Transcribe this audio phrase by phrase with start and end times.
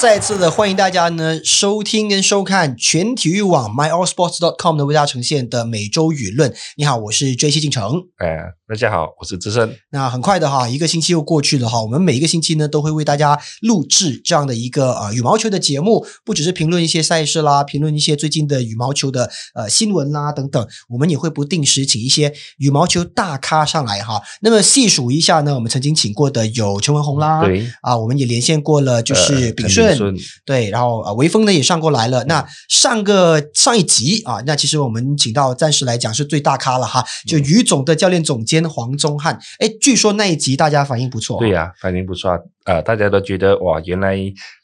[0.00, 6.54] 再次的欢迎大家呢收听跟收看全体育网 myallsports.com 的为大家呈现的每周舆论。
[6.78, 8.04] 你好，我是 J C 进城。
[8.16, 9.76] 哎，大家好，我是资深。
[9.90, 11.82] 那很快的哈，一个星期又过去了哈。
[11.82, 20.66] 我们每一个星期呢，都会为大家录制这样的一个呃羽毛球的节目，不只是评论一些赛事啦，评论一些最近的羽毛球的呃新闻啦等等。
[20.88, 24.22] 我们也会不定时请一些羽毛球大咖上来哈。
[24.40, 29.89] 那么细数一下呢，我们曾经请过的有陈文宏啦，对啊，我们也连线过了，就是呃炳顺。
[29.96, 32.24] 顺对，然后啊，维峰呢也上过来了。
[32.24, 39.38] 那上个上一集啊，那其实我们请到暂时来讲是最大咖了哈，就于总的教练总监黄宗汉。
[39.58, 41.38] 哎，据说那一集大家反应不错。
[41.38, 42.38] 对呀、反应不错啊。
[42.70, 44.16] 呃，大家都觉得哇，原来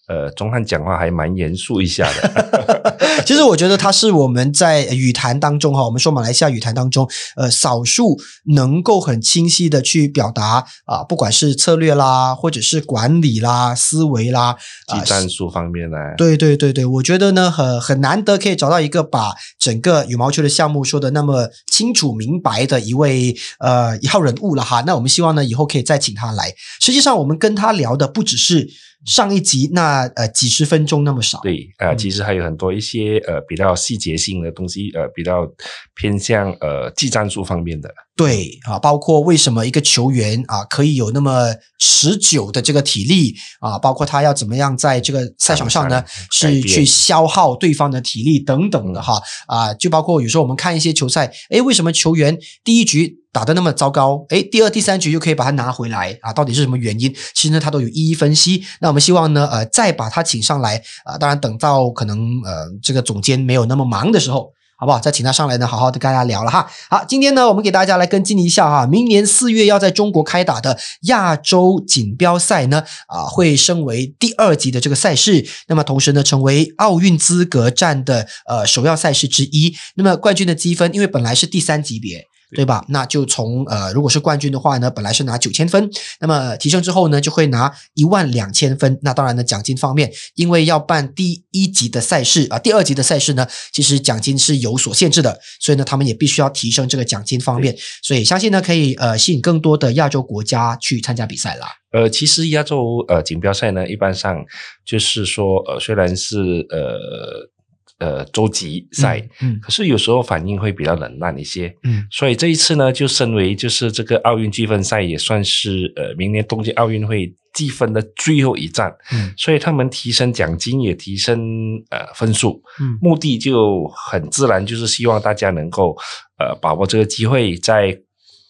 [0.06, 2.96] 呃，钟汉讲话还蛮严肃一下的。
[3.26, 8.16] 其实我觉得他是我们在语坛当中哈，我们说马来西亚语坛当中，呃，少数
[8.54, 24.82] 能够很清晰的去表达啊、不管是策略啦，或者是管理啦、思维啦，啊、技战术方面呢，对对对对，我觉得呢，很很难得可以找到一个把整个羽毛球的项目说的那么清楚明白的一位呃一号人物了哈。
[24.86, 26.52] 那我们希望呢，以后可以再请他来。
[26.80, 28.68] 实际上，我们跟他聊的不只是
[29.06, 35.46] 上一集那呃几十分钟那么少，对，呃，嗯其实还有很多一些呃比较细节性的东西，呃，比较
[35.94, 37.88] 偏向呃技战术方面的。
[38.16, 56.32] 对啊，包括为什么一个球员啊可以有那么持久的这个体力啊，包括他要怎么样在这个赛场上呢，是去消耗对方的体力等等的哈啊，就包括有时候我们看一些球赛，诶，为什么球员第一局打得那么糟糕，诶，第二、第三局就可以把它拿回来啊？
[56.32, 57.14] 到底是什么原因？
[57.34, 58.64] 其实呢，他都有一一分析。
[58.80, 64.54] 那我们我们希望呢，呃，再把他请上来啊，当然等到可能呃这个总监没有那么忙的时候。
[64.78, 64.98] 好不好？
[64.98, 66.68] 再请他上来呢，好好的跟大家聊了哈。
[66.90, 79.74] 好，今天呢，我们给大家来跟进一下哈，明年四月要在中国开打的亚洲锦标赛呢，啊，会升为第二级的这个赛事，那么同时呢，成为奥运资格战的呃首要赛事之一。
[79.94, 82.26] 那么冠军的积分，因为本来是第三级别。
[82.54, 82.84] 对吧？
[82.88, 85.90] 那就从呃，如果是冠军的话呢，本来是拿九千分，
[86.20, 88.98] 那么提升之后呢，就会拿一万两千分。
[89.02, 97.76] 那当然呢，奖金方面，因为要办第一级的赛事啊，第二级的赛事呢，其实奖金是有所限制的，所以呢，他们也必须要提升这个奖金方面。
[98.02, 101.66] 所以相信呢，可以呃吸引更多的亚洲国家去参加比赛啦。
[101.92, 104.44] 呃，其实亚洲呃锦标赛呢，一般上
[104.84, 106.36] 就是说呃，虽然是
[106.70, 107.48] 呃
[107.98, 111.74] 呃洲级赛，嗯可是有时候反应会比较冷淡一些。
[111.84, 112.06] 嗯。
[112.10, 119.32] 所以这一次呢，就身为就是这个奥运积分赛，也算是呃明年东京奥运会积分的最后一站，嗯。
[119.36, 121.38] 所以他们提升奖金也提升
[121.90, 122.98] 呃分数，嗯。
[123.00, 125.96] 目的就很自然，就是希望大家能够
[126.38, 127.98] 呃把握这个机会，在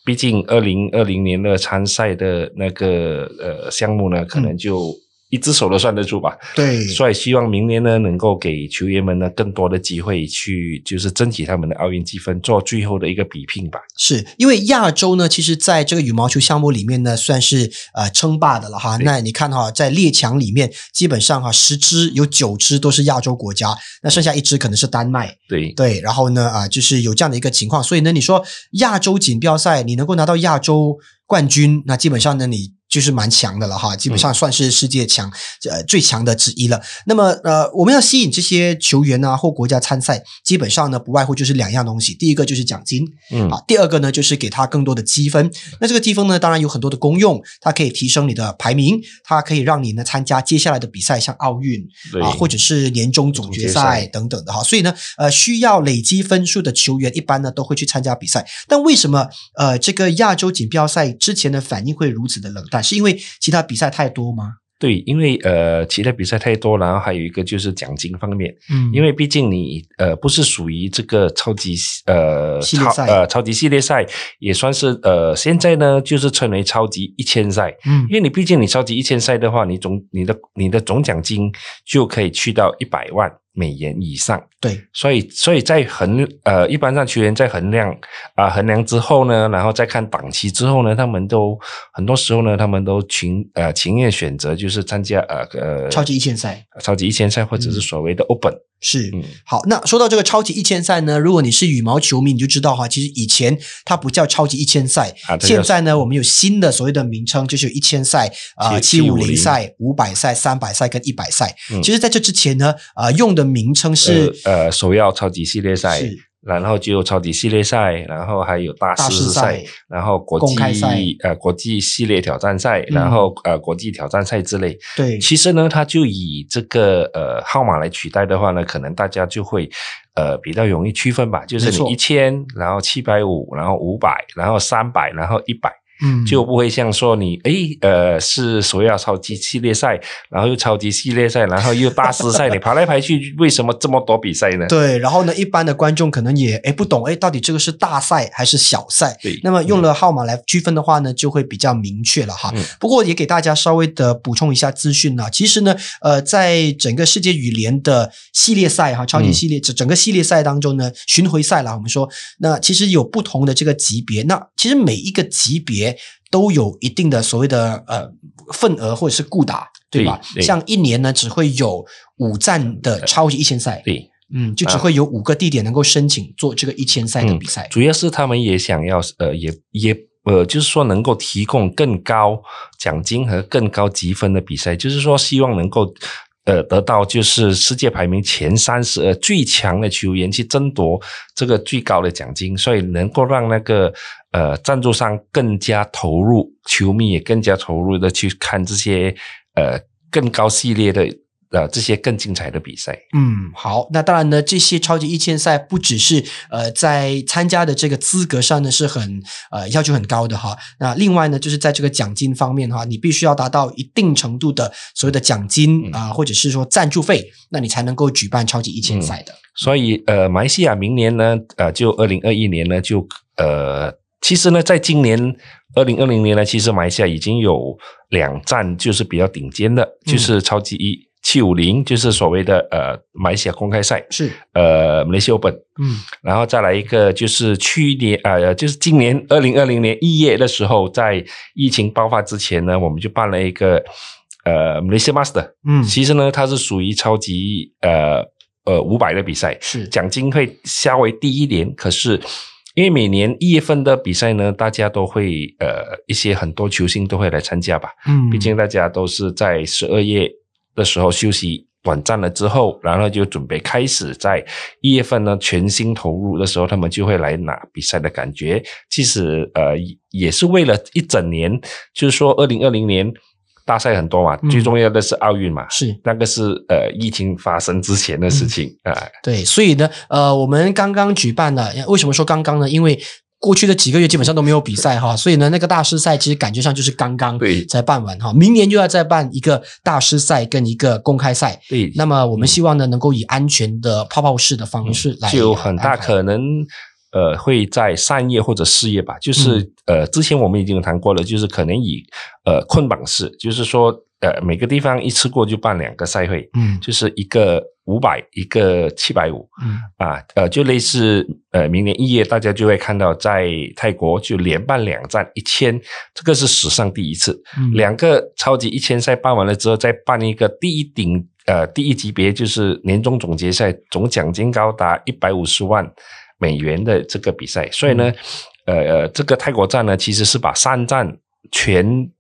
[0.05, 4.95] 毕竟二零二零年的参赛的那个呃项目呢，可能就
[5.31, 6.37] 一只手都算得住吧。
[6.55, 13.81] 对所以希望明年呢，能够给球员们呢更多的机会去，就是争取他们的奥运积分，做最后的一个比拼吧。
[13.99, 18.97] 是因为亚洲呢，其实在这个羽毛球项目里面呢，算是呃称霸的了哈。
[18.99, 25.37] 那你看哈，在列强里面，基本上哈十支有九支都是亚洲国家，那剩下一支可能是丹麦。
[25.49, 32.76] 对，对，然后呢啊、就是有这样的一个情况，所以呢，你说亚洲锦标赛你能够拿到亚洲冠军，那基本上呢你。
[32.89, 35.31] 就是蛮强的了哈，基本上算是世界强，
[35.69, 36.81] 呃最强的之一了。
[37.07, 45.51] 那么呃，我们要吸引这些球员啊或国家参赛，基本上呢不外乎就是两样东西，第一个就是奖金，嗯，啊，第二个呢，就是给他更多的积分。
[45.81, 51.85] 那这个积分呢，当然有很多的功用，它可以提升你的排名，它可以让你呢参加接下来的比赛，像奥运
[52.23, 54.63] 啊，或者是年终总决赛等等的哈。
[54.63, 58.47] 所以呢，呃，需要累积分数的球员，一般呢都会去参加比赛。
[58.69, 59.27] 但为什么
[59.57, 62.76] 呃这个亚洲锦标赛之前的反应会如此的冷淡？
[62.83, 64.55] 是因为其他比赛太多吗？
[64.79, 74.07] 对，因为呃，其他比赛太多，然后还有一个就是奖金方面，嗯因为毕竟你呃不是属于这个超级呃超系列赛呃超级系列赛，
[74.39, 81.51] 也算是呃现在呢就是称为超级一千赛，嗯因为你毕竟你超级一千赛的话，你总你的你的总奖金
[81.87, 84.41] 就可以去到一百万美元以上。
[84.61, 87.95] 对，所以，所以在衡呃，一般上球员在衡量
[88.35, 91.59] 啊、衡量之后呢，然后再看档期之后呢，他们都
[91.93, 96.67] 很多时候呢，他们都情呃情愿选择就是参加呃呃超级一千赛。
[96.83, 99.11] 超级一千赛或者是所谓的 Open，是。
[99.15, 111.55] 嗯，好，那说到这个超级一千赛呢，如果你是羽毛球迷，你就知道哈，其实以前它不叫超级一千赛，现在呢，我们有新的所谓的名称，就是有一千赛、啊七七五零750赛、五百赛、三百赛跟一百赛。
[111.73, 111.83] 嗯。
[111.83, 116.03] 其实在这之前呢，啊用的名称是呃呃首要超级系列赛，
[116.43, 119.41] 然后就超级系列赛，然后还有大大师师赛。
[119.41, 120.57] 赛，然后国际
[121.23, 122.95] 呃国际系列挑战赛，嗯。
[122.95, 124.79] 然后呃国际挑战赛之类。
[124.97, 129.69] 对，其实呢，它就以这个呃号码来取代的话呢，可能大家就会
[130.15, 135.73] 呃比较容易区分吧，就是你一千，然后七百五，然后五百，然后三百，然后一百。
[136.03, 144.67] 嗯，就不会像说你诶呃是所要超级系列赛，然后又超级系列赛，然后又大师赛，你排来排去，为什么这么多比赛呢？
[144.69, 149.17] 对，然后呢，一般的观众可能也诶不懂，诶，到底这个是大赛还是小赛？
[149.23, 152.53] 对那么用了号码来区分的话呢，就会比较明确了哈。
[152.55, 155.25] 嗯不过也给大家稍微的补充一下资讯呢。
[155.33, 162.09] 其实呢，呃，在整个世界羽联的系列赛哈，超级嗯系列整、整个系列赛当中呢，巡回赛啦，我们说
[162.39, 165.86] 那其实有不同的这个级别，那其实每一个级别
[166.31, 168.11] 都有一定的所谓的呃
[168.53, 170.19] 份额或者是固打，对吧？
[170.35, 171.85] 对对像一年呢，只会有
[172.17, 173.83] 五站的超级一千赛。
[173.85, 177.69] 对，嗯，就只会有五个地点能够申请做这个一千赛的比赛。
[177.71, 182.43] 主要是他们也想要呃也也呃就是说能够提供更高
[182.79, 185.93] 奖金和更高积分的比赛，就是说希望能够。
[186.47, 191.01] 呃，得到就是世界排名前三十呃最强的球员去争夺
[191.35, 193.93] 这个最高的奖金，所以能够让那个
[194.31, 199.15] 呃赞助商更加投入，球迷也更加投入的去看这些
[199.55, 199.77] 呃
[200.11, 201.05] 更高系列的
[201.57, 202.93] 呃这些更精彩的比赛。
[203.17, 219.33] 嗯，好，那当然呢，这些超级一千赛不只是呃在参加的这个资格上呢是很呃要求很高的哈，那另外呢就是在这个奖金方面的话，你必须要达到一定程度的所谓的奖金嗯啊、或者是说赞助费，那你才能够举办超级一千赛的。
[219.55, 223.07] 所以呃，马来西亚明年呢，呃，就二零二一年呢，就
[223.37, 225.19] 呃，其实呢，在今年
[225.75, 227.77] 二零二零年呢，其实马来西亚已经有
[228.11, 235.97] 两站就是比较顶尖的，嗯就是超级一七五零，就是所谓的呃马来西亚公开赛，是，呃，马来西亚 Open，嗯。
[236.23, 241.25] 然后再来一个就是去年呃，就是今年二零二零年一月的时候，在
[241.55, 243.83] 疫情爆发之前呢，我们就办了一个
[244.45, 248.23] 呃 Malaysia Master，嗯，其实呢，它是属于超级呃
[248.65, 249.89] 呃五百的比赛，是。
[249.89, 252.21] 奖金会稍微低一点，可是
[252.75, 260.31] 因为每年一月份的比赛呢，大家都会呃一些很多球星都会来参加吧，嗯，毕竟大家都是在十二月
[260.77, 264.45] 的时候休息短暂了之后，然后就准备开始在
[264.81, 268.63] 一月份呢全心投入的时候，他们就会来拿比赛的感觉。
[268.91, 269.75] 其实呃
[270.11, 271.61] 也是为了一整年，
[271.95, 273.13] 就是说二零二零年
[273.65, 278.93] 大赛很多嘛，嗯最重要的是奥运嘛，是那个是呃疫情发生之前的事情啊。
[279.23, 282.69] 对，所以呢，呃，我们刚刚举办了，为什么说刚刚呢？
[282.69, 282.97] 因为
[283.39, 291.61] 过去的几个月基本上都没有比赛哈，所以呢，那个大师赛其实感觉上就是刚刚对才办完哈，明年又要再办一个大师赛跟一个公开赛。
[291.69, 296.41] 对，那么我们希望呢，能够以安全的泡泡式的方式来，嗯就很大可能
[297.13, 302.03] 呃会在三月或者四月吧，就是、嗯呃之前我们已经有谈过了，就是可能以
[302.45, 315.79] 呃捆绑式，就是说呃每个地方一次过就办两个赛会，嗯就是一个五百，一个七百五嗯啊，呃就类似呃明年一月大家就会看到在泰国就连办两站一千，
[316.15, 317.41] 这个是史上第一次。
[317.59, 325.89] 嗯两个超级一千赛办完了之后，再办一个第一顶呃第一级别，就是年终总决赛，总奖金高达一百五十万
[326.39, 327.69] 美元的这个比赛。
[327.71, 328.13] 所以呢，
[328.65, 331.17] 呃呃，这个泰国站呢，其实是把三站
[331.53, 332.13] 全部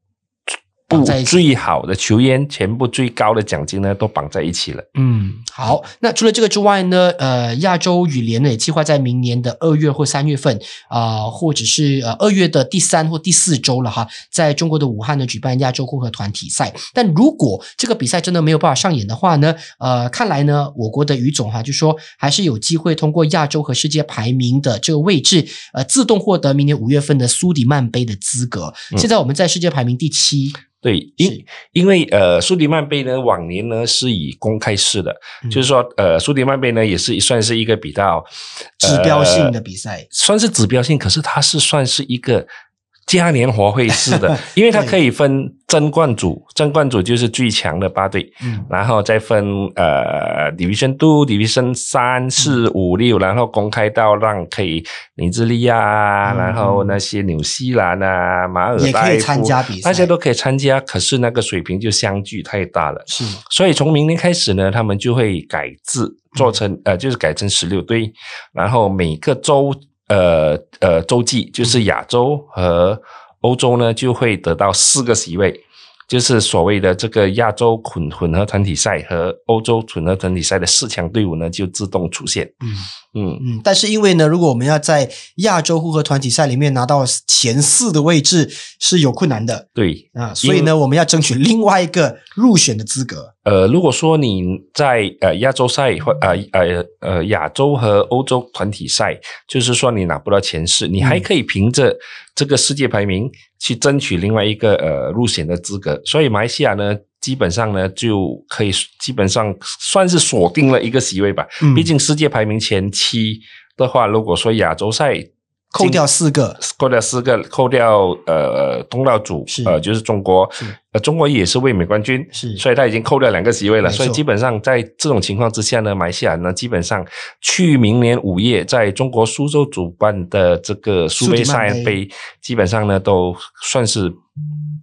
[0.89, 4.83] 绑在一起最好的球员，全部最高的奖金呢，都绑在一起了。
[4.95, 5.83] 嗯，好。
[6.01, 16.73] 那除了这个之外呢，呃，亚洲羽联呢也计划在明年的二月或三月份啊、或者是呃二月的第三或第四周了哈，在中国的武汉呢举办亚洲混合团体赛。
[16.95, 28.73] 但如果这个比赛真的没有办法上演的话呢，呃，看来呢，我国的羽总哈就说还是有机会通过亚洲和世界排名的这个位置，呃，自动获得明年五月份的苏迪曼杯的资格。
[28.93, 30.53] 嗯现在我们在世界排名第七，
[30.87, 35.11] 对，因因为呃，苏迪曼杯呢，往年呢是以公开式的，
[35.43, 38.25] 嗯就是说呃，苏迪曼杯呢也是算是一个比较
[38.79, 40.07] 指标性的呃比赛。
[40.13, 42.47] 算是指标性，可是它是算是一个
[43.07, 48.65] 嘉年华会似的， 因为它可以分争冠组，争冠组就是最强的八队，嗯。
[48.69, 49.47] 然后再分
[49.77, 54.85] 呃 Division Two、Division 三、四、五、六，然后公开到让可以
[55.15, 59.89] 尼日利亚啊，嗯然后那些纽西兰啊、马尔也可以代夫参加比赛。
[59.89, 63.01] 大家都可以参加，可是那个水平就相距太大了。
[63.07, 63.25] 是。
[63.51, 68.13] 所以从明年开始呢，他们就会改制，做成呃，就是改成十六队，
[68.53, 69.73] 然后每个州
[70.09, 73.01] 呃呃洲际，就是亚洲和
[73.41, 75.61] 欧洲呢，就会得到四个席位，
[76.09, 82.47] 就是所谓的这个亚洲混混合团体赛和欧洲混合团体赛的四强队伍呢，就自动出现。
[82.61, 82.75] 嗯
[83.17, 90.11] 嗯，嗯，但是因为呢，如果我们要在亚洲混合团体赛里面拿到前四的位置是有困难的对。
[90.13, 93.33] 啊，所以呢，我们要争取另外一个入选的资格。
[93.45, 94.45] 呃，如果说你
[94.75, 99.19] 在呃亚洲赛或呃呃呃亚洲和欧洲团体赛，
[99.49, 101.97] 就是说你拿不到前四，你还可以凭着
[102.35, 106.01] 这个世界排名去争取另外一个呃入选的资格。
[106.05, 108.71] 所以马来西亚呢，基本上呢就可以
[109.01, 111.47] 基本上算是锁定了一个席位吧。
[111.63, 111.75] 嗯。
[111.75, 113.41] 毕竟世界排名前七
[113.77, 115.15] 的话，如果说亚洲赛
[115.73, 120.65] 扣掉四个，扣掉四个，扣掉呃东道主呃就是中国是，
[120.97, 127.05] 呃中国也是卫冕冠军，是所以他已经扣掉两个席位了，所以基本上在这种情况之下呢，马来西亚呢基本上
[127.43, 132.09] 去明年五月在中国苏州主办的这个苏杯赛杯，
[132.41, 134.11] 基本上呢都算是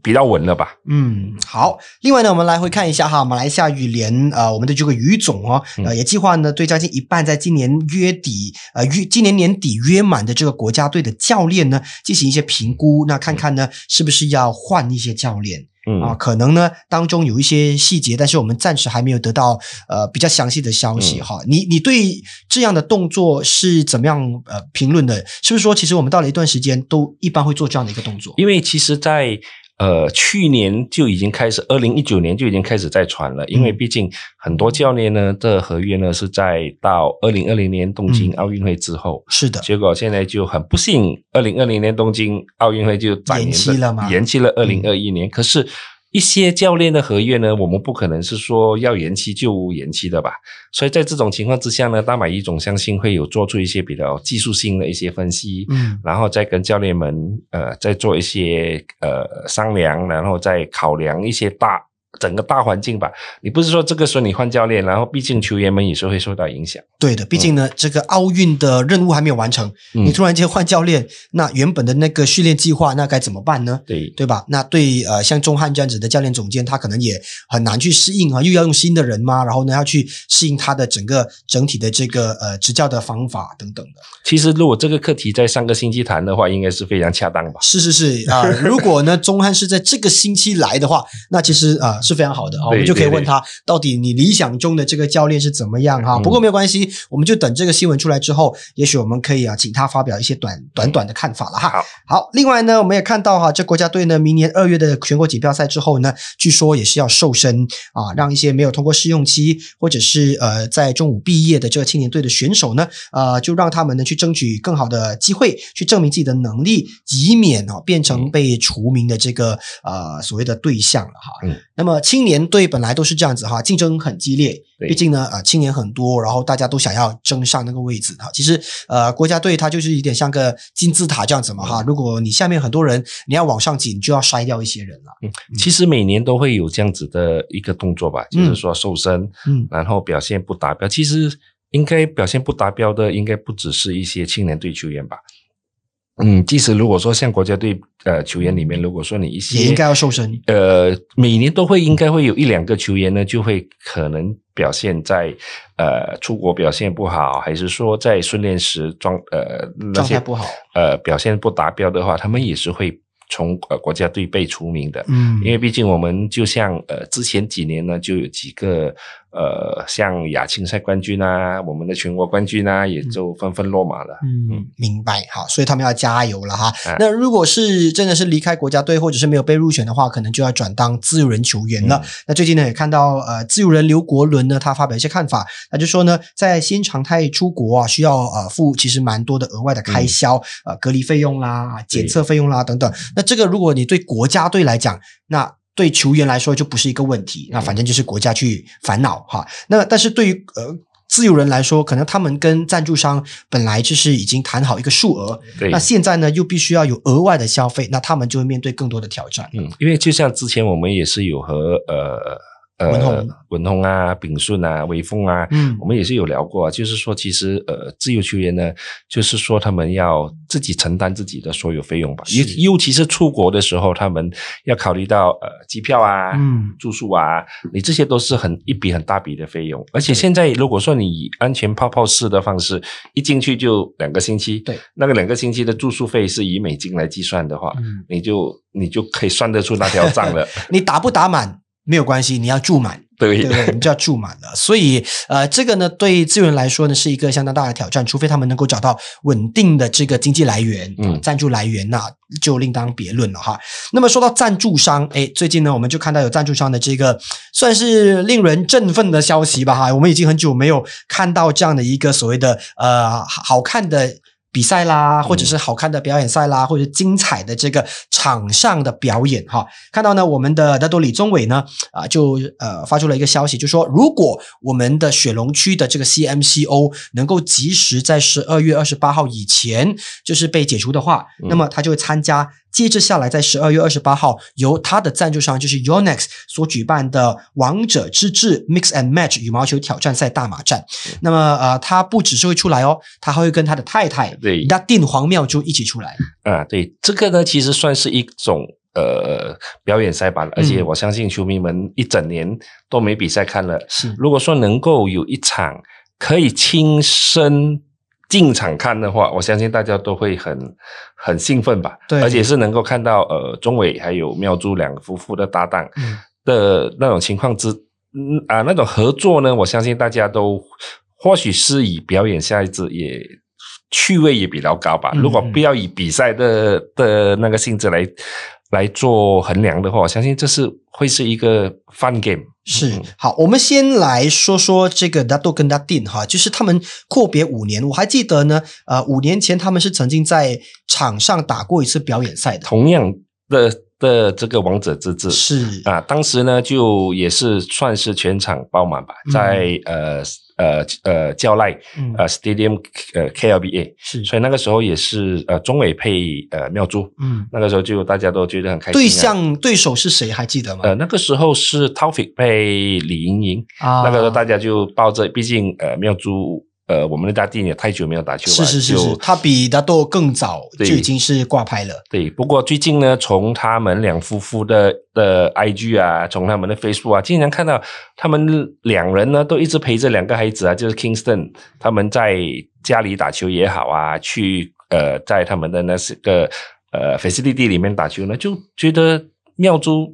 [0.04, 0.76] 比较稳了吧。
[0.88, 1.80] 嗯，好。
[2.02, 15.68] 另外呢，我们来回看一下哈，马来西亚羽联呃，我们的这个羽总哦，呃，嗯也计划呢对将近一半在今年月底呃约今年年底约满的这个国家队的教练呢进行一些评估，那看看呢是不是要换一些教练。
[15.86, 19.60] 嗯啊，可能呢当中有一些细节，但是我们暂时还没有得到
[19.90, 21.40] 呃比较详细的消息嗯哈。
[21.46, 25.26] 你你对这样的动作是怎么样呃评论的？
[25.42, 28.34] 是不是说其实我们到了一段时间都一般会做这样的一个动作？
[28.38, 29.38] 因为其实在，
[29.78, 33.46] 呃去年就已经开始，二零一九年就已经开始在传了。
[33.48, 45.30] 因为嗯毕竟很多教练呢的合约呢是在到二零二零年东京嗯奥运会之后，是的，结果现在就很不幸，二零二零年东京奥运会就延延期了吗延期了二零二一年。
[45.30, 45.68] 可是，
[46.14, 50.32] 一些教练的合约呢，我们不可能是说要延期就延期的吧？
[50.72, 57.14] 所以在这种情况之下呢，大马一总相信会有做出一些比较技术性的一些分析，嗯然后再跟教练们
[57.50, 61.82] 呃再做一些呃商量，然后再考量一些大
[62.20, 63.12] 整个大环境吧。
[63.42, 66.82] 你不是说这个时候你换教练，然后毕竟球员们也是会受到影响。
[67.00, 73.82] 对的，毕竟呢，这个奥运的任务还没有完成，嗯你突然间换教练，那原本的那个训练计划，那该怎么办呢？
[73.86, 74.46] 对，对吧？
[74.48, 84.02] 那对呃，像钟汉这样子的教练总监，他可能也很难去适应啊，又要用新的人嘛，然后呢要去适应他的整个整体的这个呃执教的方法等等的。
[84.24, 87.60] 其实如果这个课题在上个星期谈的话，应该是非常恰当吧。
[87.62, 96.16] 是是是啊、如果呢钟汉是在这个星期来的话，那其实啊、是非常好的啊，我们就可以问他到底你理想中的这个教练是怎么样哈。
[96.18, 101.70] 嗯不过没有关系，我们就等这个新闻出来之后，也许我们可以啊请他发表一些短短短的看法了哈。
[101.70, 121.48] 好，好，另外呢，我们也看到哈，这国家队呢，明年二月的全国锦标赛之后呢，据说也是要瘦身啊，让一些没有通过试用期或者是呃在中午毕业的这个青年队的选手呢，呃，就让他们呢去争取更好的机会，去证明自己的能力，以免哦变成嗯被除名的这个呃所谓的对象了哈。
[121.48, 128.30] 嗯那么青年队本来都是这样子哈，竞争很激烈，毕竟呢呃青年很多，然后大家都想要争上那个位置哈。
[128.34, 135.12] 其实呃国家队它就是有点像个金字塔这样子嘛哈，如果你下面很多人，你要往上挤，你就要筛掉一些人了。
[135.22, 140.88] 嗯其实每年都会有这样子的一个动作吧，就是说瘦身，嗯然后表现不达标。
[140.88, 141.32] 其实
[141.72, 145.18] 应该表现不达标的，应该不只是一些青年队球员吧。
[146.18, 155.34] 嗯，即使如果说像国家队呃球员里面，如果说你一些也应该要瘦身呃，每年都会应该会有一两个球员呢，就会可能表现在
[155.78, 160.46] 呃出国表现不好，还是说在训练时状呃那些状态不好。
[160.76, 162.96] 呃表现不达标的话，他们也是会
[163.32, 165.04] 从呃国家队被除名的。
[165.08, 168.94] 嗯因为毕竟我们就像呃之前几年呢，就有几个
[169.34, 174.18] 呃像亚青赛冠军啊，我们的全国冠军啊，也就纷纷落马了。
[174.24, 175.26] 嗯，明白。
[175.32, 176.68] 好，所以他们要加油了哈。
[176.86, 181.98] 啊那如果是真的是离开国家队，或者是没有被入选的话，可能就要转当自由人球员了。
[182.04, 190.36] 嗯那最近呢，也看到呃，自由人刘国伦呢，他发表一些看法，他就说呢，在新常态出国啊，需要呃付其实蛮多的额外的开销，
[190.66, 192.94] 呃，隔离费用啦、检测费用啦等等。
[193.16, 199.48] 那这个如果你对国家队来讲，那对球员来说就不是一个问题，那反正就是国家去烦恼哈。
[199.68, 200.78] 那但是对于呃
[201.08, 209.50] 自由人来说，可能他们跟赞助商本来就是已经谈好一个数额，对那现在呢又必须要有额外的消费，那他们就会面对更多的挑战。
[209.54, 212.20] 嗯，因为就像之前我们也是有和呃
[212.86, 215.76] 呃文宏文宏啊、炳顺啊、威风啊，嗯。
[215.80, 218.72] 我们也是有聊过啊，就是说其实呃自由球员呢，
[219.10, 224.32] 就是说他们要自己承担自己的所有费用吧，尤尤其是出国的时候，他们
[224.66, 226.72] 要考虑到呃机票啊、嗯。
[226.80, 232.82] 住宿啊，你这些都是很一笔很大笔的费用，而且现在如果说你以安全泡泡式的方式，
[233.14, 240.48] 一进去就两个星期，对，那个两个星期的住宿费是以美金来计算的话，嗯，你就你就可以算得出那条账了。
[240.70, 243.02] 你打不打满没有关系，你要住满。
[243.16, 243.74] 对对不对？
[243.74, 244.54] 你就要住满了。
[244.58, 252.02] 所以呃，这个呢，对资源来说呢，是一个相当大的挑战，除非他们能够找到稳定的这个经济来源、嗯赞助来源那
[252.42, 253.58] 就另当别论了哈。
[253.92, 257.18] 那么说到赞助商，哎，最近呢，我们就看到有赞助商的这个
[257.54, 259.94] 算是令人振奋的消息吧哈。
[259.94, 264.16] 我们已经很久没有看到这样的一个所谓的呃好看的。
[264.54, 281.50] 比赛啦，或者是好看的表演赛啦，或者精彩的这个场上的表演哈，看到呢，我们的大多李宗伟呢啊，就呃发出了一个消息，就说如果我们的雪龙区的这个 CMCO 能够及时在十二月二十八号以前就是被解除的话，嗯。
[281.50, 290.80] 那么他就会参加接着下来在十二月二十八号由他的赞助商就是 Yonex 所举办的王者之志 Mix and Match 羽毛球挑战赛大马战。
[290.80, 296.18] 嗯那么呃，他不只是会出来哦，他还会跟他的太太对那定黄妙珠一起出来。
[296.44, 298.66] 啊，对，这个呢，其实算是一种
[298.96, 302.58] 呃表演赛吧，而且嗯我相信球迷们一整年
[302.90, 303.80] 都没比赛看了。
[303.88, 305.80] 是如果说能够有一场
[306.18, 307.82] 可以亲身
[308.30, 310.58] 进场看的话，我相信大家都会很
[311.16, 311.98] 很兴奋吧。
[312.08, 320.62] 对而且是能够看到呃钟伟还有妙珠两夫妇的搭档嗯的那种情况之嗯啊那种合作呢，我相信大家都
[321.16, 323.22] 或许是以表演下一支也。
[323.96, 325.12] 趣味也比较高吧。
[325.14, 328.04] 嗯如果不要以比赛的的那个性质来
[328.74, 332.44] 来做衡量的话，我相信这是会是一个 fun game。
[332.66, 333.02] 是嗯。
[333.18, 343.14] 好，我们先来说说这个 Dato 跟 Datin 哈，就是他们阔别五年，我还记得呢，呃，五年前他们是曾经在场上打过一次表演赛的，同样
[343.48, 345.82] 的的这个王者之志是。
[345.86, 349.32] 啊，当时呢就也是算是全场爆满吧，嗯。
[349.32, 350.24] 在呃
[350.64, 352.14] 呃呃教赖嗯。
[352.18, 352.80] 呃 Stadium
[353.14, 354.24] 呃 KLBA，是。
[354.24, 358.94] 所以那个时候也是呃中伟配呃妙珠，嗯，那个时候就大家都觉得很开心、啊。
[358.94, 360.82] 对象对手是谁还记得吗？
[360.84, 364.04] 呃那个时候是 Taufik 配李盈莹，啊。
[364.04, 377.82] 那个时候大家就抱着，毕竟呃妙珠呃我们的大弟也太久没有打球了，是是是是，他比 Dato 更早就已经是挂牌了，对，不过最近呢，从他们两夫妇的的 IG 啊，从他们的 Facebook 啊，经常看到
[378.18, 382.38] 他们两人呢都一直陪着两个孩子啊，就是 Kingston 他们在
[382.84, 386.50] 家里打球也好啊，去呃在他们的那是个
[386.92, 389.24] 呃 facility 里面打球呢，就觉得
[389.56, 390.14] 妙珠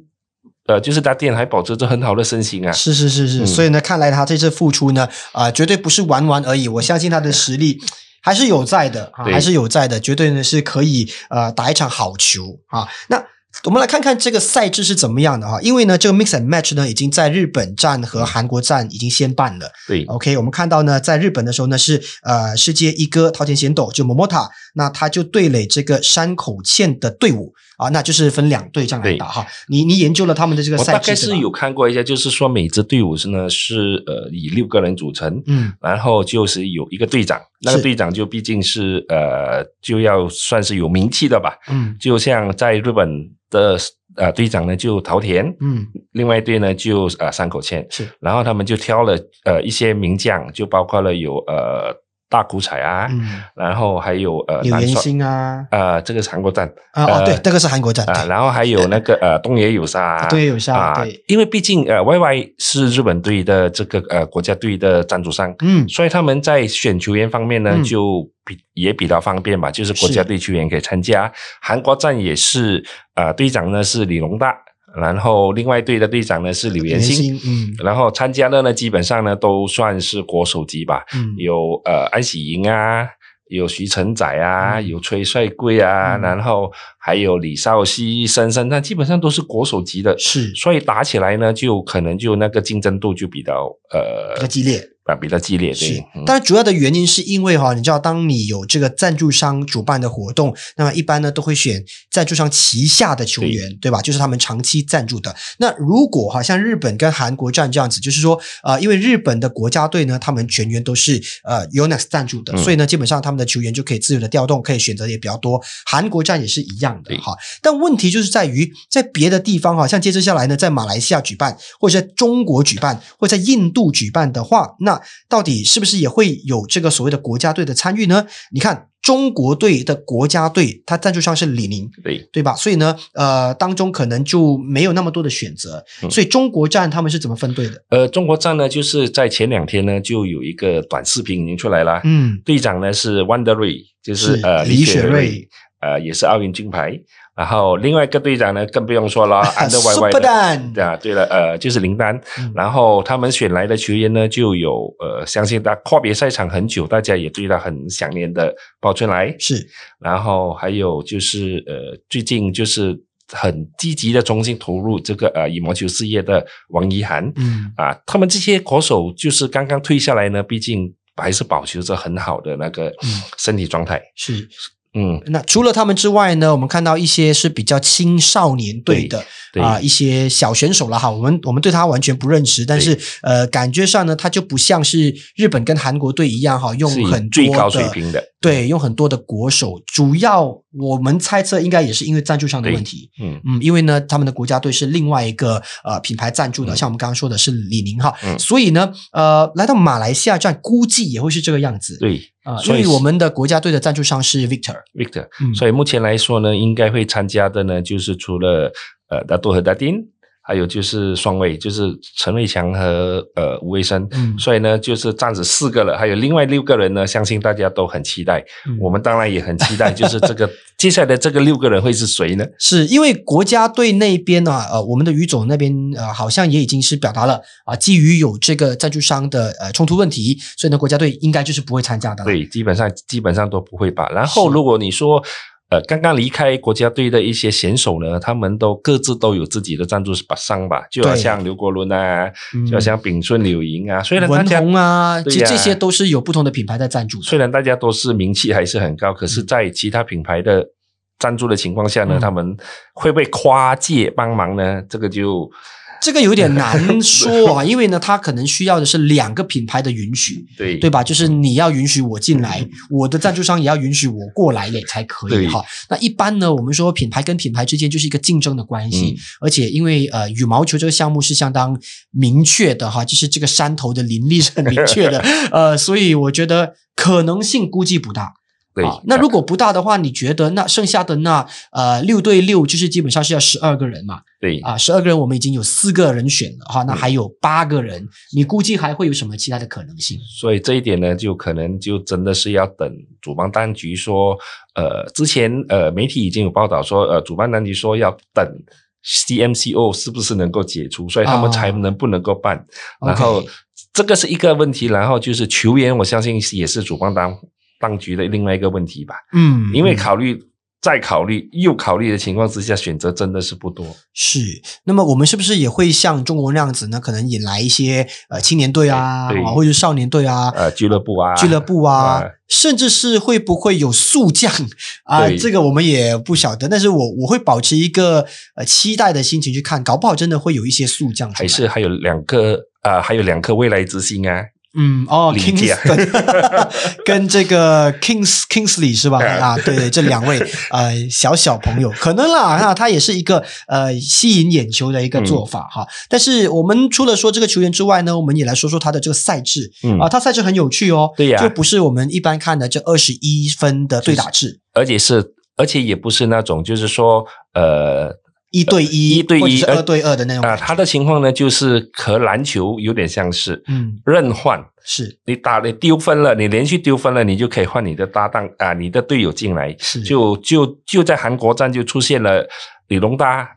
[0.70, 7.78] 呃就是他店还保持着很好的身形啊，是是是是，嗯所以呢，看来他这次复出呢，啊、绝对不是玩玩而已，我相信他的实力。
[8.22, 12.86] 还是有在的啊，还是有在的，绝对呢是可以呃打一场好球啊。
[13.08, 13.16] 那
[13.64, 19.72] 我们来看看这个赛制是怎么样的哈，因为呢，这个 mix and match 呢已经在日本站和韩国站已经先办了。
[19.88, 29.46] 对 OK，我们看到呢，在日本的时候呢是呃世界一哥桃田贤斗就 Momota，那他就对垒这个山口茜的队伍啊，那就是分两队这样来打哈。
[29.68, 30.98] 你你研究了他们的这个赛制对吧？
[30.98, 35.72] 大概是有看过一下，就是说每支队伍是呢是呃以六个人组成，嗯。
[35.80, 41.96] 然后就是有一个队长，那个队长就毕竟是呃就要算是有名气的吧，嗯。
[41.98, 43.08] 就像在日本
[43.48, 43.78] 的
[44.16, 45.86] 呃队长呢就桃田，嗯。
[46.12, 48.06] 另外一队呢就呃山口茜，是。
[48.20, 51.94] 然后他们就挑了呃一些名将，就包括了有呃
[52.30, 53.42] 大谷彩啊，嗯。
[53.54, 55.66] 然后还有呃男帅星啊。
[55.70, 58.28] 呃这个是韩国站啊哦呃对，这个是韩国站啊，对。
[58.28, 65.86] 然后还有那个呃东野有沙，东野有沙啊对，因为毕竟呃 YY 是日本队的这个呃国家队的赞助商，嗯。
[65.88, 67.84] 所以他们在选球员方面呢，嗯。
[67.84, 71.30] 就比也比较方便吧，就是国家队球员可以参加。
[71.60, 72.82] 韩国站也是
[73.16, 74.56] 呃队长呢是李龙大，
[74.96, 77.34] 然后另外队的队长呢是柳柳岩新。
[77.46, 77.74] 嗯。
[77.84, 81.34] 然后参加的呢，基本上呢都算是国手级吧，嗯。
[81.36, 83.06] 有呃安喜莹啊，
[83.48, 84.88] 有徐承宰啊，嗯。
[84.88, 86.20] 有崔帅贵啊，嗯。
[86.22, 86.72] 然后
[87.02, 94.88] 还有李少熙、申申，那基本上都是国手级的，是所以打起来呢，就可能就那个竞争度就比较呃比较激烈。
[95.04, 104.00] 啊比较激烈，是对，嗯，当然主要的原因是因为哈，你知道，当你有这个赞助商主办的活动，那么一般呢都会选赞助商旗下的球员，对吧？
[104.00, 105.34] 就是他们长期赞助的。
[105.58, 115.60] 那如果哈像日本跟韩国站这样子，就是说呃，因为日本的国家队呢，他们全员都是呃 Yonex 赞助的，嗯所以呢，基本上他们的球员就可以自由的调动，可以选择也比较多。
[115.86, 128.26] 韩国站也是一样的对哈，但问题就是在于在别的地方哈，像接着下来呢，在马来西亚举办，或者在中国举办，或者在印度举办的话，那到底是不是也会有这个所谓的国家队的参与呢？
[128.52, 132.54] 你看中国队的国家队，他赞助商是李宁，对，对吧？
[132.54, 135.82] 所以呢，呃，当中可能就没有那么多的选择。
[136.02, 137.82] 嗯所以中国站他们是怎么分队的？
[137.88, 145.48] 呃，中国站呢，就是在前两天呢，就有一个短视频已经出来了，嗯，队长呢是 Wonder Ray，就是是呃李雪雪芮
[145.80, 146.98] 呃，也是奥运金牌。
[147.36, 150.10] 然后另外一个队长呢，更不用说了，安德 Y Y
[150.74, 152.20] 的 啊，对了，呃，就是林丹。
[152.54, 159.66] 然后他们选来的球员呢，就有呃，相信他阔别赛场很久，大家也对他很想念的鲍春来是。
[159.98, 162.94] 然后还有就是呃，最近就是
[163.32, 167.24] 很积极的重新投入这个呃羽毛球事业的王一涵。
[167.36, 172.92] 嗯啊，他们这些国手就是刚刚退下来呢，毕竟还是保持着很好的那个
[173.38, 174.02] 身体状态。
[174.14, 174.46] 是。
[174.92, 179.24] 嗯，那除了他们之外呢，我们看到一些是比较青少年队的
[179.62, 181.08] 啊，一些小选手了哈。
[181.08, 189.80] 我们我们对他完全不认识，但是呃，感觉上呢，他就不像是日本跟韩国队一样哈，用很最高水平的，对，用很多的国手。
[189.86, 190.46] 主要
[190.78, 202.20] 我们猜测应该也是因为赞助上的问题，嗯嗯，因为呢，他们的国家队是另外一个呃品牌赞助的，像我们刚刚说的是李宁哈，所以呢，呃，来到马来西亚站估计也会是这个样子，对。
[202.42, 208.72] 啊，所以我们的国家队的赞助商是 Victor，Victor，所以目前来说呢，应该会参加的呢，就是除了
[209.10, 209.96] 呃达多和达丁。
[210.50, 218.44] 还有就是双位，就是陈伟强和呃吴卫生，嗯，所以呢就是暂时四个了，还有另外六个人呢，相信大家都很期待，
[218.80, 222.44] 我们当然也很期待，就是这个接下来的这个六个人会是谁呢？
[222.58, 232.24] 是因为国家队那边呢，呃，我们的于总那边呃，好像也已经是表达了啊，基于有这个赞助商的呃冲突问题，所以呢，国家队应该就是不会参加的。
[232.24, 234.10] 对，基本上基本上都不会吧。
[234.12, 235.22] 然后如果你说。
[235.70, 242.28] 呃，刚刚离开国家队的一些选手呢，他们都各自都有自己的赞助商吧，就好像刘国伦啊，
[242.68, 247.22] 就好像炳顺、柳莹啊，虽然文宏啊，其实这些都是有不同的品牌在赞助。
[247.22, 250.66] 虽然大家都是名气还是很高，可是，在其他品牌的
[251.20, 252.56] 赞助的情况下呢，他们
[252.92, 254.82] 会不会跨界帮忙呢？
[254.88, 255.50] 这个就。
[256.00, 261.02] 这个有点难说啊， 因为呢，它可能需要的是两个品牌的允许，对对吧？
[261.04, 265.62] 就是你要允许我进来，我的赞助商也要允许我过来嘞，才可以哈。
[265.88, 271.78] 那一般呢，我们说品牌跟品牌之间就是一个竞争的关系，而且因为呃羽毛球这个项目是相当
[272.10, 275.18] 明确的哈，就是这个山头的林立是很明确的，
[275.52, 278.39] 呃，所以我觉得可能性估计不大。
[278.82, 284.20] 对，那如果不大的话，你觉得那剩下的那呃六对六，就是基本上是要十二个人嘛？
[284.40, 290.18] 对啊，十二个人我们已经有四个人选了哈，那还有八个人，你估计还会有什么其他的可能性？
[290.40, 292.90] 所以这一点呢，就可能就真的是要等
[293.20, 294.36] 主办当局说，
[294.74, 298.46] 呃，之前呃媒体已经有报道说，呃，主办当局说要等
[299.04, 302.64] CMCO 是不是能够解除，所以他们才能不能够办。
[303.06, 303.42] 然后
[303.92, 307.36] 这个是一个问题，然后就是球员，我相信也是主办当。
[307.80, 310.38] 当局的另外一个问题吧，嗯，因为考虑
[310.82, 313.84] 再考虑又考虑的情况之下，选择真的是不多。
[314.14, 314.40] 是，
[314.84, 317.00] 那么我们是不是也会像中国那样子呢？
[317.00, 324.50] 可能引来一些呃青年队啊，或者少年队啊，呃俱乐部啊，俱乐部啊，甚至是会不会有速降
[325.04, 325.28] 啊？
[325.38, 326.68] 这个我们也不晓得。
[326.68, 331.30] 但是我我会保持一个呃期待的心情去看，搞不好真的会有一些速降。
[331.32, 334.42] 还是还有两个啊，还有两颗未来之星啊。
[334.78, 336.08] 嗯哦，Kingston
[337.04, 339.18] 跟这个 Kings Kingsley 是吧？
[339.18, 340.38] 啊，对对，这两位
[340.70, 345.86] 呃小小朋友可能啦，那他也是一个呃吸引眼球的一个做法哈。
[346.08, 358.14] 但是我们除了说这个球员之外呢，我们也来说说他的这个赛制啊，他赛制很有趣哦，对呀，就不是我们一般看的这二十一分的对打制，而且是而且也不是那种就是说呃。
[358.50, 360.56] 一对一，一对一，二对二的那种啊。
[360.56, 364.60] 他的情况呢，就是和篮球有点相似，嗯，任换。
[364.84, 372.44] 是，你打你丢分了，你连续丢分了，你就可以换你的搭档啊，你的队友进来，是，就就就在韩国站就出现了
[372.88, 373.48] 李龙大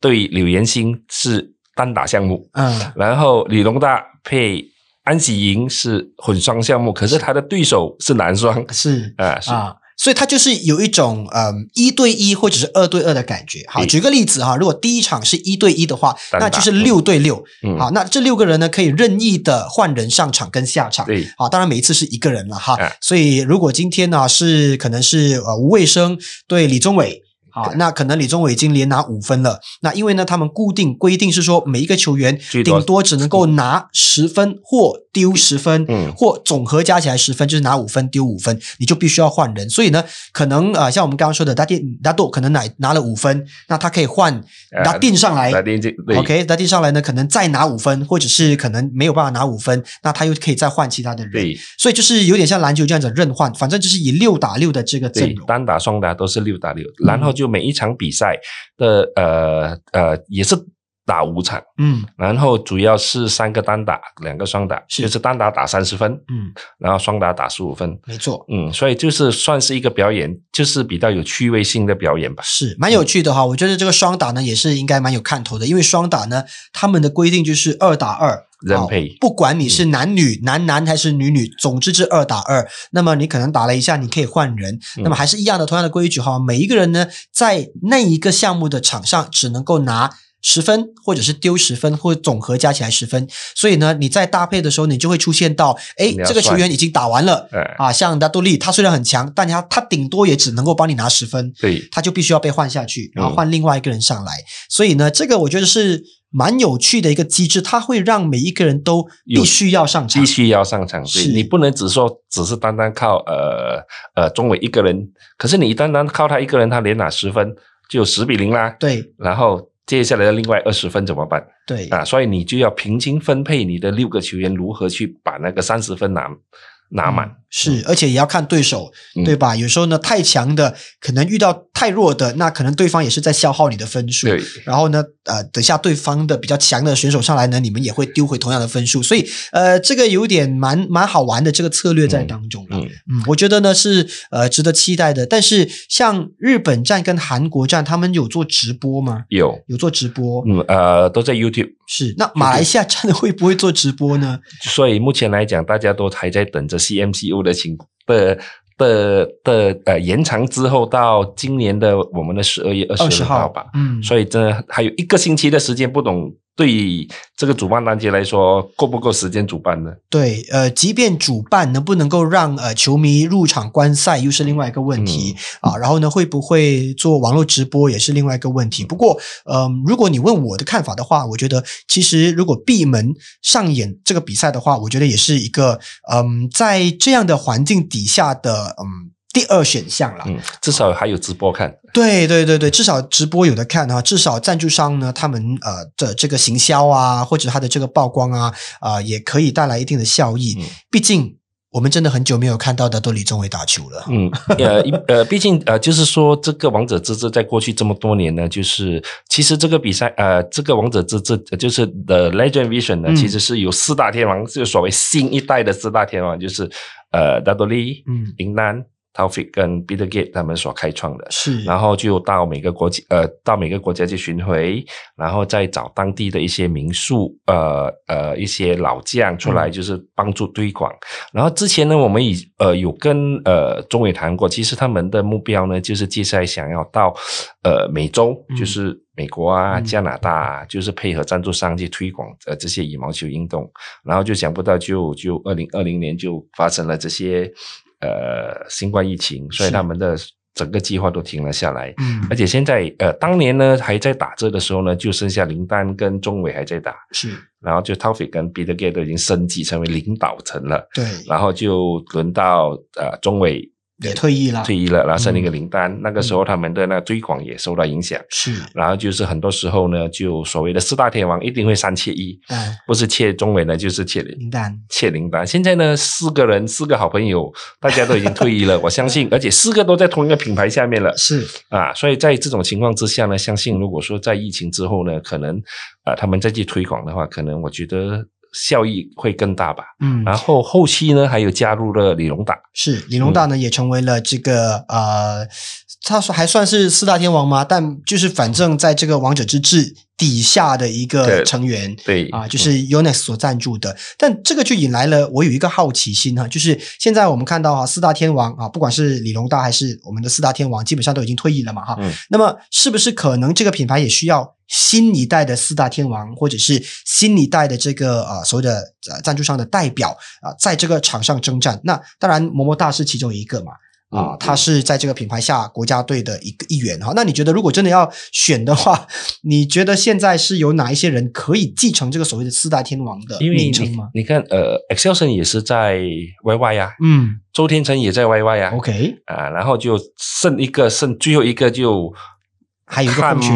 [0.00, 4.64] 对柳岩星是单打项目，嗯，然后李龙大配
[5.04, 7.16] 安喜莹是混双项目，可是。
[7.18, 9.14] 他的对手是男双，是。
[9.16, 9.50] 啊是。
[9.52, 9.76] 啊。
[9.96, 13.64] 所以它就是有一种嗯一对一或者是二对二的感觉。
[13.68, 17.42] 好，举个例子哈，如果第一场是一对一的话，那就是六对六。
[17.78, 21.04] 好，那这六个人呢可以任意的换人上场跟下场。
[21.06, 22.78] 对，好，当然每一次是一个人了哈。
[23.00, 27.23] 所以如果今天呢是可能是呃吴卫生对李宗伟。
[27.54, 29.60] 好，那可能李宗伟已经连拿五分了。
[29.82, 39.70] 那因为呢，他们固定规定是说，每一个球员顶多只能够拿十分或丢十分，嗯，或总和加起来十分，就是拿五分丢五分，你就必须要换人。
[39.70, 44.42] 所以呢，可能呃，像我们刚刚说的，达定达多可能拿拿了五分，那他可以换
[44.82, 51.32] 达定上来，达定这 OK，达定上来呢，可能再拿五分，或者是可能没有办法拿五分，那他又可以再换其他的人。
[51.32, 57.43] 对，所以就是有点像篮球这样子任换，反正就是以六打六的这个阵容，单打双打都是六打六，然后就。
[57.44, 58.38] 就每一场比赛
[58.78, 60.56] 的呃呃也是
[61.04, 67.98] 打五场，嗯然后主要是三个单打，两个双打，是就是单打打三十分，嗯，然后双打打十五分。
[68.06, 68.42] 没错。
[68.48, 72.42] 嗯，所以就是算是一个表演，就是比较有趣味性的表演吧。
[72.42, 78.46] 是蛮有趣的哈，我觉得这个双打呢也是应该蛮有看头的，因为双打呢，他们的规定就是二打二。
[78.64, 82.66] 人配哦不管你是男女、男男还是女女，总之是二打二。
[82.90, 86.38] 那么你可能打了一下，你可以换人，嗯那么还是一样的，同样的规矩哈。
[86.38, 90.10] 每一个人呢，在那一个项目的场上只能够拿
[90.42, 93.26] 十分，或者是丢十分，或者总和加起来十分。
[93.54, 97.48] 所以呢，你在搭配的时候，你就会出现到，哎这个球员已经打完了。
[97.50, 104.32] 呃，啊，像达多利，他虽然很强，但他他顶多也只能够帮你拿十分，对，他就必须要被换下去，然后嗯换另外一个人上来。
[104.68, 106.04] 所以呢，这个我觉得是
[106.36, 110.26] 蛮有趣的一个机制，它会让每一个人都必须要上场必。
[110.26, 113.80] 须要上场，是对你不能只说只是单单靠呃
[114.16, 117.54] 呃中伟一个人，可是你单单靠他一个人，他连拿十分
[117.88, 122.04] 就十比零啦，对然后接下来的另外二十分怎么办对，啊？
[122.04, 126.28] 所以你就要平均分配你的六个球员如何去把那个三十分拿
[126.88, 127.30] 拿满。
[127.56, 129.54] 是，而且也要看对手，嗯对吧？
[129.54, 134.26] 有时候呢，太强的可能遇到太弱的，那可能对方也是在消耗你的分数。
[134.26, 142.76] 对，然后呢，呃，等下对方的比较强的选手上来呢，你们也会丢回同样的分数，所以呃，这个有点蛮蛮好玩的这个策略在当中了。
[142.76, 145.24] 嗯，嗯，我觉得呢是呃值得期待的。
[145.24, 149.22] 但是像日本站跟韩国站，他们有做直播吗？
[149.28, 151.70] 有，有做直播，嗯呃，都在 YouTube。
[151.86, 152.14] 是。
[152.18, 154.40] 那马来西亚站的会不会做直播呢？
[154.62, 158.36] 所以目前来讲，大家都还在等着 CMCO 的情的
[158.76, 163.66] 的的呃延长之后，到今年的我们的十二月二二十号十号吧。
[163.74, 169.90] 嗯，所以真的还有一个星期的时间，不懂对于这个主办单节来说够不够时间主办呢？
[170.08, 175.76] 对，呃，即便主办能不能够让呃球迷入场观赛，又是另外一个问题、嗯啊。
[175.76, 178.84] 然后呢，会不会做网络直播，也是另外一个问题。
[178.84, 179.18] 不过，
[179.52, 183.12] 嗯、如果你问我的看法的话，我觉得其实如果闭门
[183.42, 185.80] 上演这个比赛的话，我觉得也是一个
[186.12, 190.24] 嗯，在这样的环境底下的嗯第二选项啦。
[190.26, 191.76] 嗯，至少还有直播看。
[191.92, 200.56] 对对对对，至少直播有的看啊，至少赞助商呢，他们呃的这个行销啊，或者他的这个曝光啊，啊、也可以带来一定的效益。
[200.58, 201.36] 嗯毕竟
[201.70, 204.04] 我们真的很久没有看到的都李宗伟打球了。
[204.08, 216.70] 嗯，呃，一呃，毕竟呃，就是说这个王者之志在过去这么多年呢，就是其实这个比赛呃，这个王者之治呃就是 The Legend Vision 呢，嗯其实是有四大天王，就所谓新一代的四大天王，就是
[217.10, 218.80] 呃，达多利、嗯，林丹、
[219.14, 221.26] Taufik 跟 b i t t e r g a t e 他们所开创的。
[221.30, 224.84] 是，然后就到每个国家呃，到每个国家去巡回，
[225.16, 230.92] 然后再找当地的一些民宿呃呃一些老将出来，嗯就是帮助推广。
[231.32, 237.14] 然后之前呢，我们已呃有跟呃中伟谈过，其实他们的目标呢，就是接下来想要到
[237.62, 243.70] 呃美洲，嗯就是美国啊、嗯加拿大啊，就是配合赞助商去推广呃这些羽毛球运动。
[244.04, 247.50] 然后就想不到就就二零二零年就发生了这些
[248.04, 250.16] 呃新冠疫情，所以他们的
[250.54, 251.92] 整个计划都停了下来。
[251.98, 252.26] 嗯。
[252.30, 263.68] 而且现在呃，当年呢还在打折的时候呢，就剩下林丹跟钟伟还在打，是，然后就 t o f i 跟 Peter Gay 都已经升级成为领导层了，对，然后就轮到呃钟伟
[264.08, 265.54] 也退役了，退役了，然后剩了一个嗯。
[265.54, 268.20] 林丹，那个时候他们的那个推广也受到影响。
[268.28, 275.46] 是，然后就是很多时候呢，就所谓的四大天王一定会三切一，嗯，不是切中伟呢，就是切林丹，切林丹。
[275.46, 281.16] 现在呢，四个人，四个好朋友，大家都已经退役了， 我相信，而且四个都在同一个品牌下面了。
[281.16, 285.56] 是，啊，所以在这种情况之下呢，相信如果说在疫情之后呢，可能
[286.02, 289.84] 啊、他们再去推广的话，可能我觉得效益会更大吧。
[290.00, 295.46] 嗯，然后后期呢，还有加入了李荣达，是李荣达呢，也成为了这个呃，
[296.04, 297.64] 他说还算是四大天王吗？
[297.64, 301.96] 但就是反正在这个王者之治底下的一个成员。
[302.04, 311.96] 对啊，就是 Yonex 所赞助的，但这个就引来了我有一个好奇心哈，就是现在我们看到啊，四大天王啊，不管是李龙大还是我们的四大天王，基本上都已经退役了嘛哈。
[311.98, 318.76] 嗯那么是不是可能这个品牌也需要新一代的四大天王，或者是新一代的这个呃所谓的
[319.10, 320.10] 呃赞助商的代表
[320.42, 321.80] 啊、在这个场上征战？
[321.84, 323.72] 那当然，么么哒是其中一个嘛。
[324.14, 327.12] 啊嗯，他是在这个品牌下国家队的一个一员哈。
[327.16, 329.06] 那你觉得，如果真的要选的话，
[329.42, 334.08] 你觉得现在是有哪一些人可以继承这个所谓的四大天王的名称吗？
[334.14, 335.98] 你看，呃，Excelson 也是在
[336.44, 342.12] YY 啊，嗯周天成也在 YY 啊，OK，啊，然后就剩一个，剩最后一个就
[342.86, 343.52] 还有一个看空缺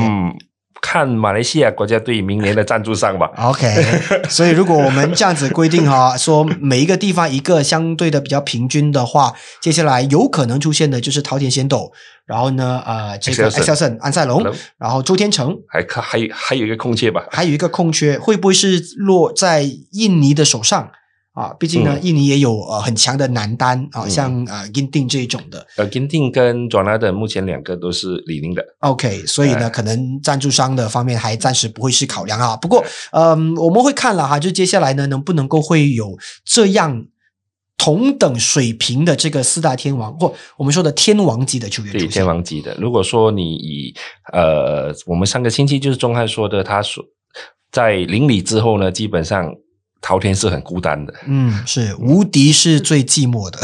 [0.80, 3.30] 看马来西亚国家队明年的赞助商吧。
[3.36, 3.66] OK，
[4.30, 11.92] 所以如果我们这样子规定哈，说每一个地方一个相对的比较平均的话，接下来有可能出现的就是桃田贤斗，
[12.24, 17.24] 然后呢，呃，这个 Excelson Excelson 安塞龙龙，然后周天成，还可还有还有一个空缺吧。
[17.30, 19.62] 还有一个空缺，会不会是落在
[19.92, 20.90] 印尼的手上
[21.38, 21.54] 啊？
[21.58, 25.64] 毕竟呢，嗯印尼也有呃很强的男单啊，嗯像呃 Ginting 这一种的。
[25.76, 28.64] 呃 g i n t i n 跟 Jonathan 目前两个都是李宁的。
[28.80, 32.56] OK，所以呢，哎可能赞助商的方面还暂时不会是考量啊。
[32.56, 37.06] 不过，嗯，我们会看了哈，就接下来呢，能不能够会有这样
[37.76, 42.10] 同等水平的这个四大天王，或我们说的天王级的球员出对现。
[42.10, 42.74] 天王级的。
[42.80, 43.94] 如果说你以
[44.32, 47.04] 呃，我们上个星期就是钟汉说的，他说
[47.70, 49.54] 在邻里之后呢，基本上
[50.00, 51.12] 桃田是很孤单的。
[51.26, 53.58] 嗯，是无敌是最寂寞的，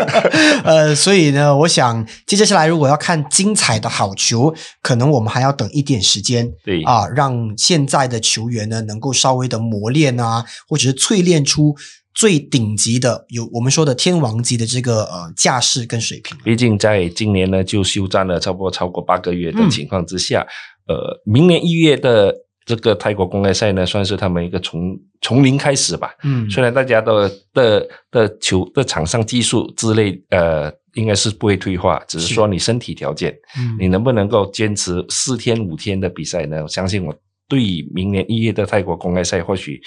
[0.64, 11.74] 呃，所以呢，我想接下来如果要看精彩的好球，可能我们还要等一点时间对啊，让现在的球员呢能够稍微的磨练啊，或者是淬炼出
[12.14, 16.36] 最顶级的有我们说的天王级的这个呃架势跟水平。
[16.42, 20.46] 毕竟在今年呢，就休战了差不多超过八个月的嗯情况之下，
[20.88, 22.34] 呃，明年一月的
[22.66, 26.12] 这个泰国公开赛呢，算是他们一个从从零开始吧。
[26.24, 36.60] 嗯虽然大家的的的球的场上技术之类，呃，应该是不会退化，只是是说你身体条件，嗯你能不能够坚持四天五天的比赛呢？
[36.64, 37.14] 我相信我
[37.48, 37.60] 对
[37.94, 39.80] 明年一月的泰国公开赛或许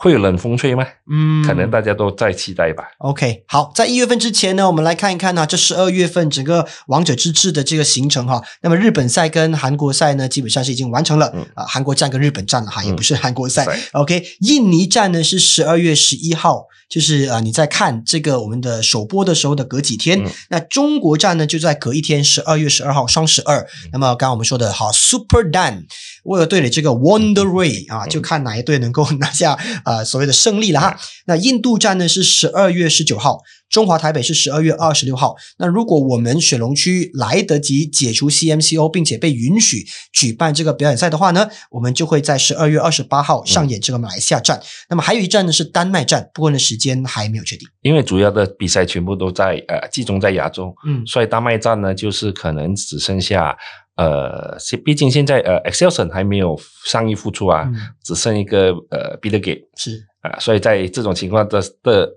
[0.00, 0.86] 会有冷风吹吗？
[1.10, 2.84] 嗯可能大家都在期待吧。
[2.98, 8.40] OK，好，在一月份之前呢，我们来看一看呢、这十二月份整个王者之志的这个行程哈。
[8.62, 13.64] 那么日本赛跟韩国赛呢，基本上是已经完成了，嗯啊、韩国站跟日本站了哈，也不是韩国赛。
[13.64, 20.22] 赛 OK，印尼站呢是十二月十一号，就是啊你在看这个我们的首播的时候的隔几天。
[20.24, 23.58] 嗯那中国站呢就在隔一天，十二月十二号双十二。
[23.60, 25.86] 嗯那么刚刚我们说的好，Super Dan
[26.24, 29.58] 为了队里这个 Wonder Ray 啊，嗯就看哪一队能够拿下
[29.88, 30.98] 呃所谓的胜利了哈。
[31.26, 35.34] 那印度站呢是十二月十九号，中华台北是十二月二十六号。
[35.58, 44.60] 那如果我们雪龙区来得及解除 CMCO，并且被允许举办这个表演赛的话呢，我们就会在十二月二十八号上演这个马来西亚站。
[44.90, 47.68] 那么还有一站呢是丹麦站，不过呢时间还没有确定。
[47.82, 53.56] 因为主要的比赛全部都在呃集中在亚洲，嗯所以丹麦站呢就是可能只剩下
[53.98, 56.56] 呃，是毕竟现在呃 Excelson 还没有
[56.86, 62.08] 上一复出啊，嗯只剩一个呃 b i l l Gate 是啊、所以在这种情况的的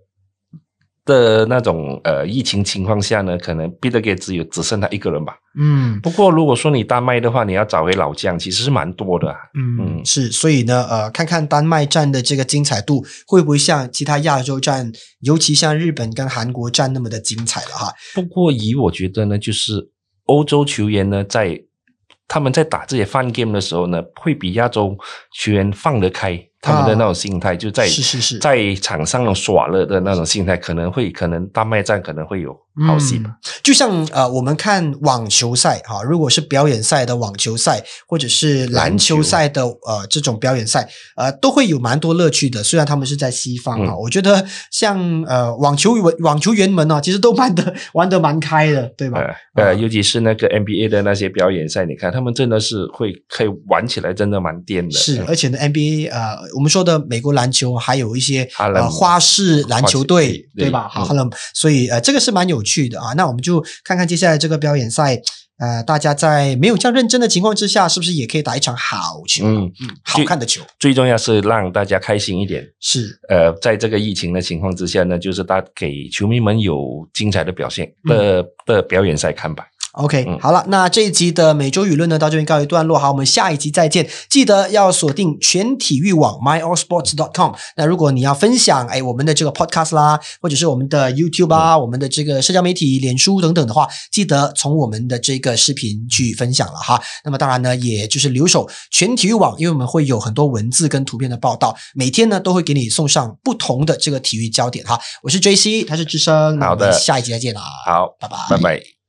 [1.04, 5.34] 的那种呃疫情情况下呢，可能 b i l l Gate 只有只剩他一个人吧。
[5.60, 9.36] 嗯不过如果说你丹麦的话，你要找回老将，其实是蛮多的、啊。
[9.56, 14.92] 嗯，嗯是，所以呢，呃，看看丹麦站的这个精彩度会不会像其他亚洲站，
[15.22, 17.92] 尤其像日本跟韩国站那么的精彩了哈。
[18.14, 19.90] 不过以我觉得呢，就是
[20.26, 21.60] 欧洲球员呢，在
[22.32, 24.98] 他们在打这些 fun game 的时候呢，会比亚洲
[25.34, 28.40] 球员放得开，他们的那种心态，就在啊是是是。
[28.40, 32.58] 在场上耍乐的那种心态，可能会可能丹麦战可能会有
[32.88, 33.30] 好戏吧。
[33.30, 42.64] 嗯就像呃，我们看网球赛哈，如果是表演赛的网球赛，或者是篮球赛的呃这种表演赛，呃，都会有蛮多乐趣的。
[42.64, 49.20] 虽然他们是在西方啊，嗯我觉得像呃网球员网球员们啊，其实都玩的 玩得蛮开的，对吧？
[49.56, 54.92] 呃呃，尤其是那个 NBA 的那些表演赛，你看他们真的是会可以玩起来，真的蛮颠的。
[54.98, 60.90] 是，嗯而且呢，NBA 呃，我们说的美国篮球还有一些呃花式篮球队，对对吧？
[60.96, 63.14] 对哈勒姆，所以呃，这个是蛮有趣的啊。
[63.14, 65.22] 那我们就看看接下来这个表演赛，
[65.60, 69.46] 呃，大家在没有这样认真的情况之下，是不是也可以打一场好球？
[69.46, 72.68] 嗯嗯，好看的球最重要是让大家开心一点。
[72.80, 79.66] 是呃，在这个疫情的情况之下呢，就是大给球迷们有精彩的表现的、的表演赛看吧。
[79.94, 84.10] OK，、嗯好了，那这一集的每周舆论呢到这边告一段落，好，我们下一集再见。
[84.30, 87.52] 记得要锁定全体育网 myallsports.com。
[87.76, 97.02] 那如果你要分享哎我们的这个 podcast 啦，或者是我们的 YouTube 啊，我们的这个社交媒体、脸书等等的话，记得从我们的这个视频去分享了哈。
[97.26, 104.98] 那么当然呢，也就是留守全体育网，因为我们会有很多文字跟图片的报道，每天呢都会给你送上不同的这个体育焦点哈。
[105.24, 109.01] 我是 JC，他是智生，那我好的们下一集再见啦，好，拜拜，拜拜。